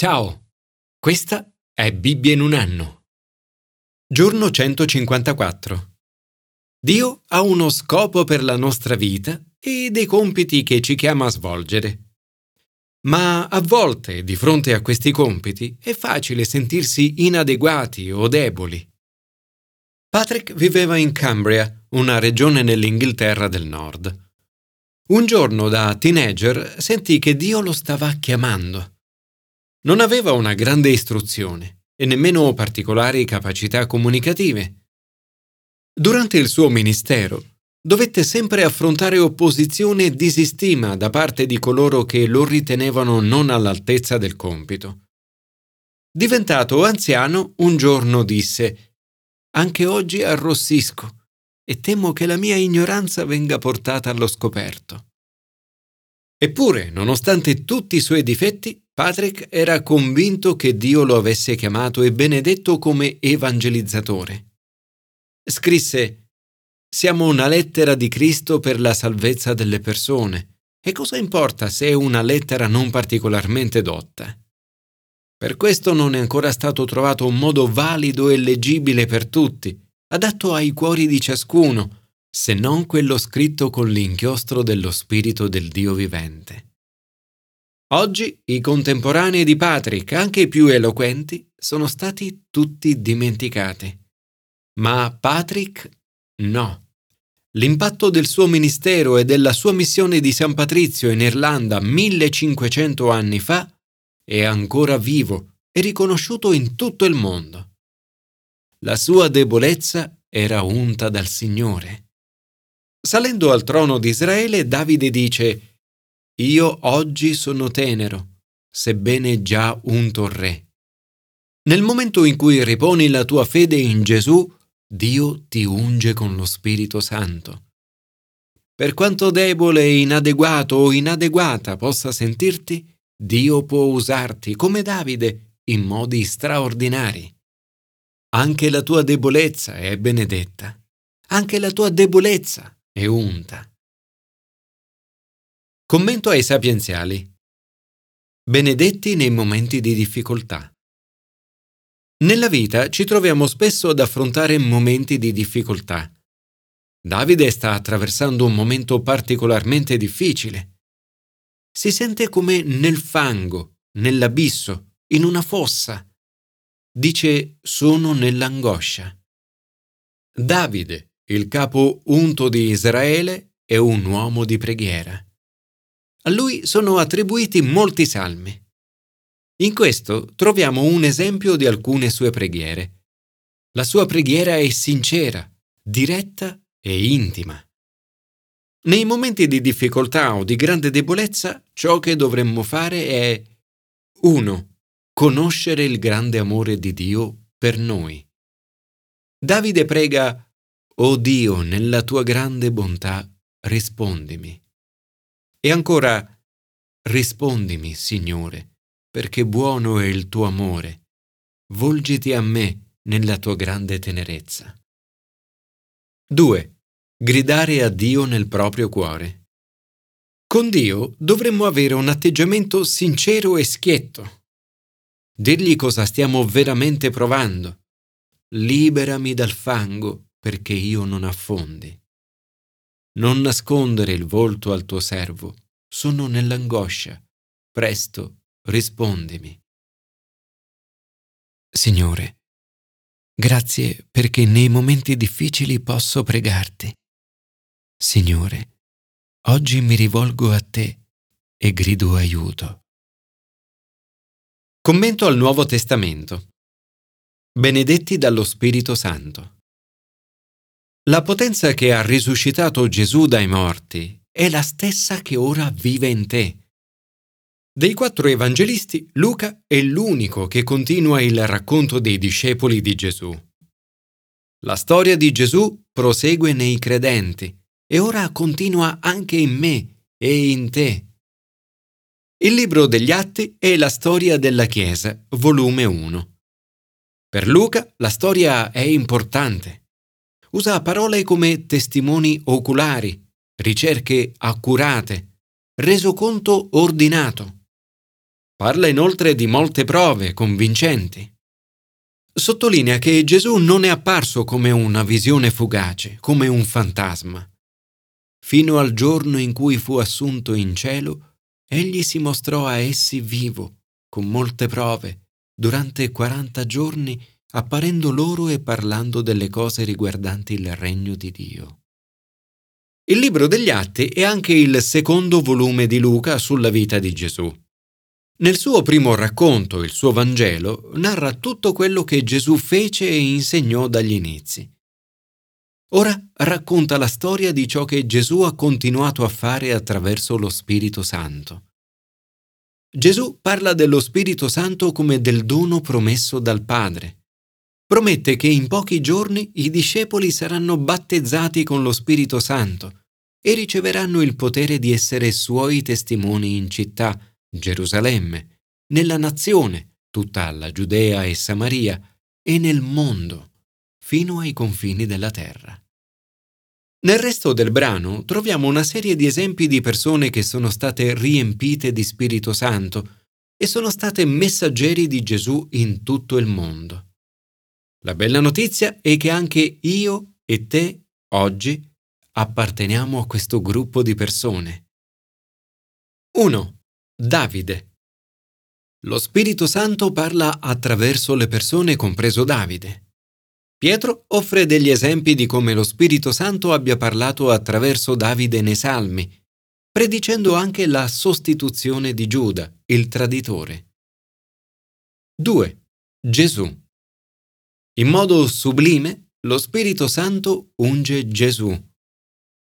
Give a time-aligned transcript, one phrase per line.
[0.00, 0.52] Ciao,
[1.00, 3.06] questa è Bibbia in un anno.
[4.06, 5.96] Giorno 154.
[6.78, 11.30] Dio ha uno scopo per la nostra vita e dei compiti che ci chiama a
[11.30, 12.12] svolgere.
[13.08, 18.88] Ma a volte, di fronte a questi compiti, è facile sentirsi inadeguati o deboli.
[20.08, 24.30] Patrick viveva in Cambria, una regione nell'Inghilterra del Nord.
[25.08, 28.92] Un giorno da teenager sentì che Dio lo stava chiamando.
[29.88, 34.82] Non aveva una grande istruzione e nemmeno particolari capacità comunicative.
[35.98, 37.42] Durante il suo ministero
[37.80, 44.18] dovette sempre affrontare opposizione e disistima da parte di coloro che lo ritenevano non all'altezza
[44.18, 45.06] del compito.
[46.10, 48.96] Diventato anziano, un giorno disse
[49.56, 51.28] Anche oggi arrossisco
[51.64, 55.06] e temo che la mia ignoranza venga portata allo scoperto.
[56.36, 62.10] Eppure, nonostante tutti i suoi difetti, Patrick era convinto che Dio lo avesse chiamato e
[62.10, 64.46] benedetto come evangelizzatore.
[65.48, 66.30] Scrisse
[66.92, 70.62] Siamo una lettera di Cristo per la salvezza delle persone.
[70.84, 74.36] E cosa importa se è una lettera non particolarmente dotta?
[75.36, 80.54] Per questo non è ancora stato trovato un modo valido e leggibile per tutti, adatto
[80.54, 86.67] ai cuori di ciascuno, se non quello scritto con l'inchiostro dello Spirito del Dio vivente.
[87.90, 93.98] Oggi i contemporanei di Patrick, anche i più eloquenti, sono stati tutti dimenticati.
[94.80, 95.88] Ma Patrick
[96.42, 96.88] no.
[97.56, 103.40] L'impatto del suo ministero e della sua missione di San Patrizio in Irlanda 1500 anni
[103.40, 103.66] fa
[104.22, 107.76] è ancora vivo e riconosciuto in tutto il mondo.
[108.80, 112.10] La sua debolezza era unta dal Signore.
[113.00, 115.67] Salendo al trono di Israele, Davide dice,
[116.40, 118.36] Io oggi sono tenero,
[118.70, 120.68] sebbene già unto re.
[121.68, 124.48] Nel momento in cui riponi la tua fede in Gesù,
[124.86, 127.64] Dio ti unge con lo Spirito Santo.
[128.72, 132.88] Per quanto debole inadeguato o inadeguata possa sentirti,
[133.20, 137.34] Dio può usarti come Davide in modi straordinari.
[138.36, 140.80] Anche la tua debolezza è benedetta.
[141.30, 143.68] Anche la tua debolezza è unta.
[145.90, 147.26] Commento ai sapienziali.
[148.44, 150.70] Benedetti nei momenti di difficoltà.
[152.24, 156.12] Nella vita ci troviamo spesso ad affrontare momenti di difficoltà.
[157.00, 160.80] Davide sta attraversando un momento particolarmente difficile.
[161.72, 166.06] Si sente come nel fango, nell'abisso, in una fossa
[166.92, 169.18] dice sono nell'angoscia.
[170.38, 175.22] Davide, il capo unto di Israele, è un uomo di preghiera.
[176.28, 178.54] A lui sono attribuiti molti salmi.
[179.62, 183.04] In questo troviamo un esempio di alcune sue preghiere.
[183.72, 185.50] La sua preghiera è sincera,
[185.82, 187.58] diretta e intima.
[188.88, 193.42] Nei momenti di difficoltà o di grande debolezza, ciò che dovremmo fare è
[194.20, 194.68] 1
[195.14, 198.22] conoscere il grande amore di Dio per noi.
[199.38, 200.46] Davide prega,
[200.96, 203.26] O Dio, nella tua grande bontà,
[203.60, 204.62] rispondimi.
[205.60, 206.40] E ancora,
[207.08, 208.76] rispondimi, Signore,
[209.10, 211.06] perché buono è il tuo amore.
[211.74, 214.74] Volgiti a me nella tua grande tenerezza.
[216.30, 216.76] 2.
[217.16, 219.46] Gridare a Dio nel proprio cuore.
[220.46, 224.38] Con Dio dovremmo avere un atteggiamento sincero e schietto
[225.40, 227.82] dirgli cosa stiamo veramente provando.
[228.54, 231.96] Liberami dal fango perché io non affondi.
[233.12, 235.54] Non nascondere il volto al tuo servo,
[235.88, 237.20] sono nell'angoscia.
[237.70, 239.58] Presto, rispondimi.
[241.70, 242.40] Signore,
[243.34, 246.92] grazie perché nei momenti difficili posso pregarti.
[247.96, 248.78] Signore,
[249.48, 251.06] oggi mi rivolgo a te
[251.56, 252.84] e grido aiuto.
[254.80, 256.50] Commento al Nuovo Testamento.
[257.52, 259.57] Benedetti dallo Spirito Santo.
[261.08, 266.26] La potenza che ha risuscitato Gesù dai morti è la stessa che ora vive in
[266.26, 266.58] te.
[267.72, 273.34] Dei quattro evangelisti, Luca è l'unico che continua il racconto dei discepoli di Gesù.
[274.66, 280.68] La storia di Gesù prosegue nei credenti e ora continua anche in me e in
[280.68, 281.06] te.
[282.44, 286.36] Il libro degli Atti è la storia della Chiesa, volume 1.
[287.30, 289.77] Per Luca la storia è importante.
[290.50, 293.22] Usa parole come testimoni oculari,
[293.56, 295.40] ricerche accurate,
[295.80, 297.64] resoconto ordinato.
[298.56, 301.30] Parla inoltre di molte prove convincenti.
[302.32, 307.46] Sottolinea che Gesù non è apparso come una visione fugace, come un fantasma.
[308.44, 311.36] Fino al giorno in cui fu assunto in cielo,
[311.68, 317.20] egli si mostrò a essi vivo, con molte prove, durante quaranta giorni,
[317.52, 321.80] apparendo loro e parlando delle cose riguardanti il regno di Dio.
[323.04, 327.50] Il libro degli Atti è anche il secondo volume di Luca sulla vita di Gesù.
[328.40, 333.88] Nel suo primo racconto, il suo Vangelo, narra tutto quello che Gesù fece e insegnò
[333.88, 334.70] dagli inizi.
[335.92, 341.02] Ora racconta la storia di ciò che Gesù ha continuato a fare attraverso lo Spirito
[341.02, 341.68] Santo.
[342.90, 347.17] Gesù parla dello Spirito Santo come del dono promesso dal Padre.
[347.88, 353.04] Promette che in pochi giorni i discepoli saranno battezzati con lo Spirito Santo
[353.40, 357.18] e riceveranno il potere di essere suoi testimoni in città,
[357.48, 358.58] Gerusalemme,
[358.92, 361.98] nella nazione, tutta la Giudea e Samaria,
[362.42, 363.52] e nel mondo,
[364.04, 365.82] fino ai confini della terra.
[367.06, 371.92] Nel resto del brano troviamo una serie di esempi di persone che sono state riempite
[371.92, 373.22] di Spirito Santo
[373.56, 377.07] e sono state messaggeri di Gesù in tutto il mondo.
[378.04, 381.82] La bella notizia è che anche io e te oggi
[382.32, 384.90] apparteniamo a questo gruppo di persone.
[386.38, 386.80] 1.
[387.16, 387.96] Davide.
[389.06, 393.06] Lo Spirito Santo parla attraverso le persone, compreso Davide.
[393.76, 399.28] Pietro offre degli esempi di come lo Spirito Santo abbia parlato attraverso Davide nei Salmi,
[399.90, 403.94] predicendo anche la sostituzione di Giuda, il traditore.
[405.34, 405.86] 2.
[406.20, 406.86] Gesù.
[407.98, 411.76] In modo sublime, lo Spirito Santo unge Gesù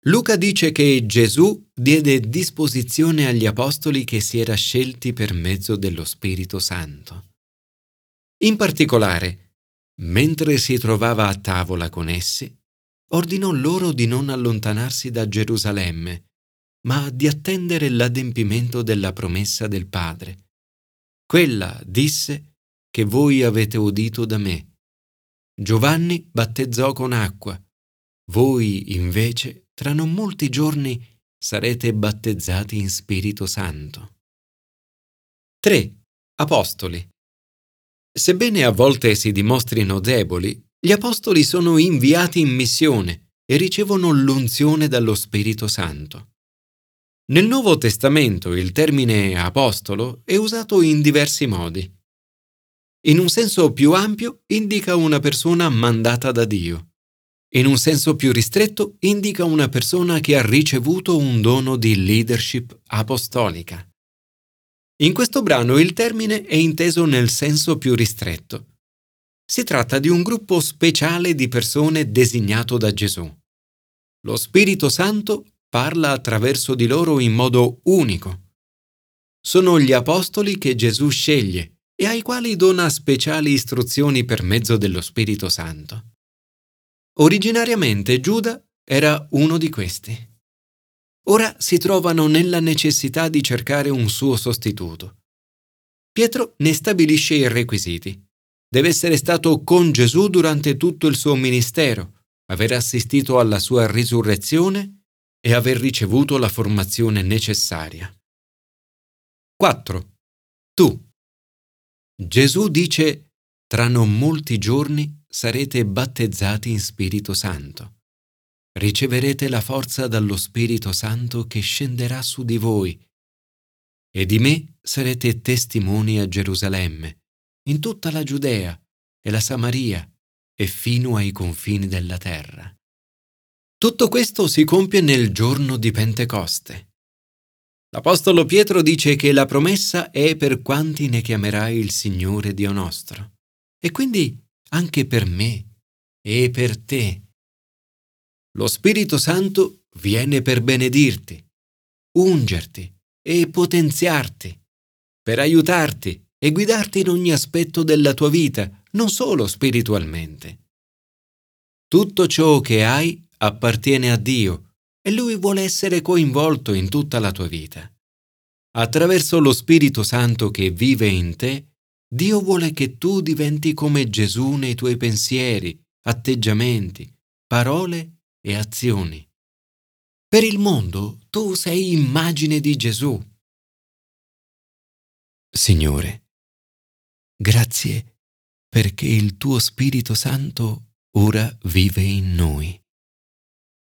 [0.07, 6.05] Luca dice che Gesù diede disposizione agli apostoli che si era scelti per mezzo dello
[6.05, 7.31] Spirito Santo.
[8.45, 9.55] In particolare,
[10.03, 12.57] mentre si trovava a tavola con essi,
[13.11, 16.27] ordinò loro di non allontanarsi da Gerusalemme,
[16.87, 20.51] ma di attendere l'adempimento della promessa del Padre.
[21.27, 22.59] Quella, disse,
[22.89, 24.75] che voi avete udito da me.
[25.59, 27.59] Giovanni battezzò con acqua,
[28.31, 31.03] voi invece tra non molti giorni
[31.35, 34.17] sarete battezzati in Spirito Santo.
[35.59, 35.95] 3.
[36.43, 37.09] Apostoli.
[38.13, 44.89] Sebbene a volte si dimostrino deboli, gli apostoli sono inviati in missione e ricevono l'unzione
[44.89, 46.33] dallo Spirito Santo.
[47.33, 51.96] Nel Nuovo Testamento il termine apostolo è usato in diversi modi.
[53.07, 56.95] In un senso più ampio indica una persona mandata da Dio.
[57.55, 62.77] In un senso più ristretto indica una persona che ha ricevuto un dono di leadership
[62.87, 63.89] apostolica.
[65.03, 68.75] In questo brano il termine è inteso nel senso più ristretto.
[69.49, 73.33] Si tratta di un gruppo speciale di persone designato da Gesù.
[74.23, 78.49] Lo Spirito Santo parla attraverso di loro in modo unico.
[79.41, 85.01] Sono gli apostoli che Gesù sceglie e ai quali dona speciali istruzioni per mezzo dello
[85.01, 86.13] Spirito Santo.
[87.19, 90.35] Originariamente Giuda era uno di questi.
[91.29, 95.23] Ora si trovano nella necessità di cercare un suo sostituto.
[96.13, 98.23] Pietro ne stabilisce i requisiti.
[98.69, 105.05] Deve essere stato con Gesù durante tutto il suo ministero, aver assistito alla sua risurrezione
[105.41, 108.15] e aver ricevuto la formazione necessaria.
[109.57, 110.17] 4.
[110.75, 111.06] Tu.
[112.19, 113.35] Gesù dice,
[113.67, 117.99] tra non molti giorni sarete battezzati in Spirito Santo.
[118.73, 122.99] Riceverete la forza dallo Spirito Santo che scenderà su di voi
[124.11, 127.25] e di me sarete testimoni a Gerusalemme,
[127.69, 128.79] in tutta la Giudea
[129.21, 130.11] e la Samaria
[130.55, 132.75] e fino ai confini della terra.
[133.77, 136.95] Tutto questo si compie nel giorno di Pentecoste.
[137.97, 143.37] L'Apostolo Pietro dice che la promessa è per quanti ne chiamerà il Signore Dio nostro.
[143.83, 144.39] E quindi
[144.73, 145.79] anche per me
[146.21, 147.23] e per te.
[148.59, 151.43] Lo Spirito Santo viene per benedirti,
[152.19, 152.95] ungerti
[153.27, 154.61] e potenziarti,
[155.23, 160.67] per aiutarti e guidarti in ogni aspetto della tua vita, non solo spiritualmente.
[161.89, 164.66] Tutto ciò che hai appartiene a Dio
[165.07, 167.89] e Lui vuole essere coinvolto in tutta la tua vita.
[168.73, 171.75] Attraverso lo Spirito Santo che vive in te,
[172.13, 177.09] Dio vuole che tu diventi come Gesù nei tuoi pensieri, atteggiamenti,
[177.47, 179.25] parole e azioni.
[180.27, 183.17] Per il mondo tu sei immagine di Gesù.
[185.49, 186.31] Signore,
[187.37, 188.19] grazie
[188.69, 192.86] perché il tuo Spirito Santo ora vive in noi.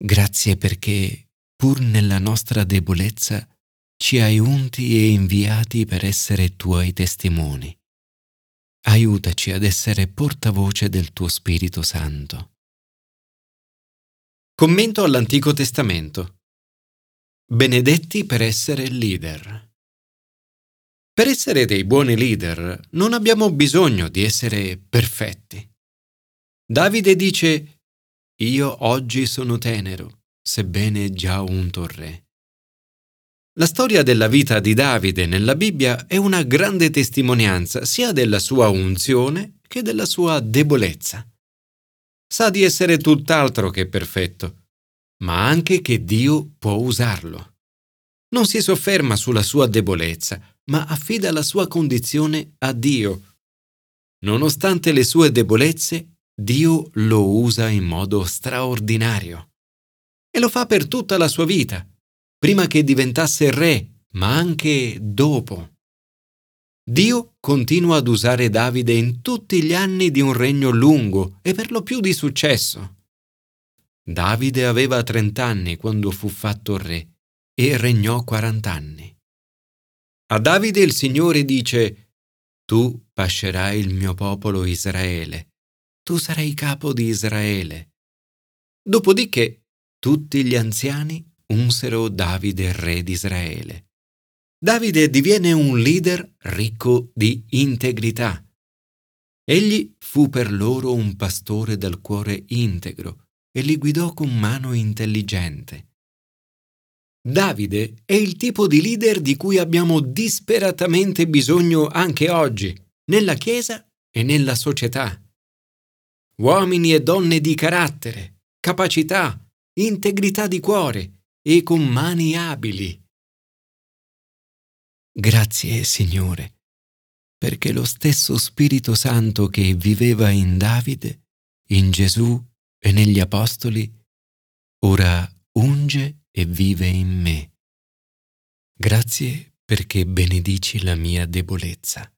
[0.03, 3.47] Grazie perché, pur nella nostra debolezza,
[3.95, 7.71] ci hai unti e inviati per essere tuoi testimoni.
[8.87, 12.55] Aiutaci ad essere portavoce del tuo Spirito Santo.
[14.55, 16.39] Commento all'Antico Testamento.
[17.45, 19.71] Benedetti per essere leader.
[21.13, 25.63] Per essere dei buoni leader non abbiamo bisogno di essere perfetti.
[26.65, 27.80] Davide dice,
[28.41, 32.25] Io oggi sono tenero, sebbene già unto re.
[33.59, 38.69] La storia della vita di Davide nella Bibbia è una grande testimonianza sia della sua
[38.69, 41.23] unzione che della sua debolezza.
[42.27, 44.63] Sa di essere tutt'altro che perfetto,
[45.23, 47.57] ma anche che Dio può usarlo.
[48.29, 53.35] Non si sofferma sulla sua debolezza, ma affida la sua condizione a Dio.
[54.25, 59.51] Nonostante le sue debolezze, Dio lo usa in modo straordinario.
[60.29, 61.85] E lo fa per tutta la sua vita
[62.41, 65.75] prima che diventasse re, ma anche dopo.
[66.83, 71.69] Dio continua ad usare Davide in tutti gli anni di un regno lungo e per
[71.69, 72.95] lo più di successo.
[74.01, 77.19] Davide aveva 30 anni quando fu fatto re
[77.53, 79.15] e regnò 40 anni.
[80.31, 82.13] A Davide il Signore dice,
[82.65, 85.50] Tu pascerai il mio popolo Israele,
[86.03, 87.93] tu sarai capo di Israele.
[88.81, 89.65] Dopodiché
[89.99, 93.89] tutti gli anziani unsero Davide re di Israele.
[94.57, 98.43] Davide diviene un leader ricco di integrità.
[99.43, 105.89] Egli fu per loro un pastore dal cuore integro e li guidò con mano intelligente.
[107.23, 112.75] Davide è il tipo di leader di cui abbiamo disperatamente bisogno anche oggi,
[113.11, 115.21] nella Chiesa e nella società.
[116.37, 119.39] Uomini e donne di carattere, capacità,
[119.73, 122.99] integrità di cuore, e con mani abili.
[125.13, 126.61] Grazie, Signore,
[127.37, 131.27] perché lo stesso Spirito Santo che viveva in Davide,
[131.69, 132.41] in Gesù
[132.79, 133.91] e negli Apostoli,
[134.85, 137.51] ora unge e vive in me.
[138.73, 142.11] Grazie perché benedici la mia debolezza.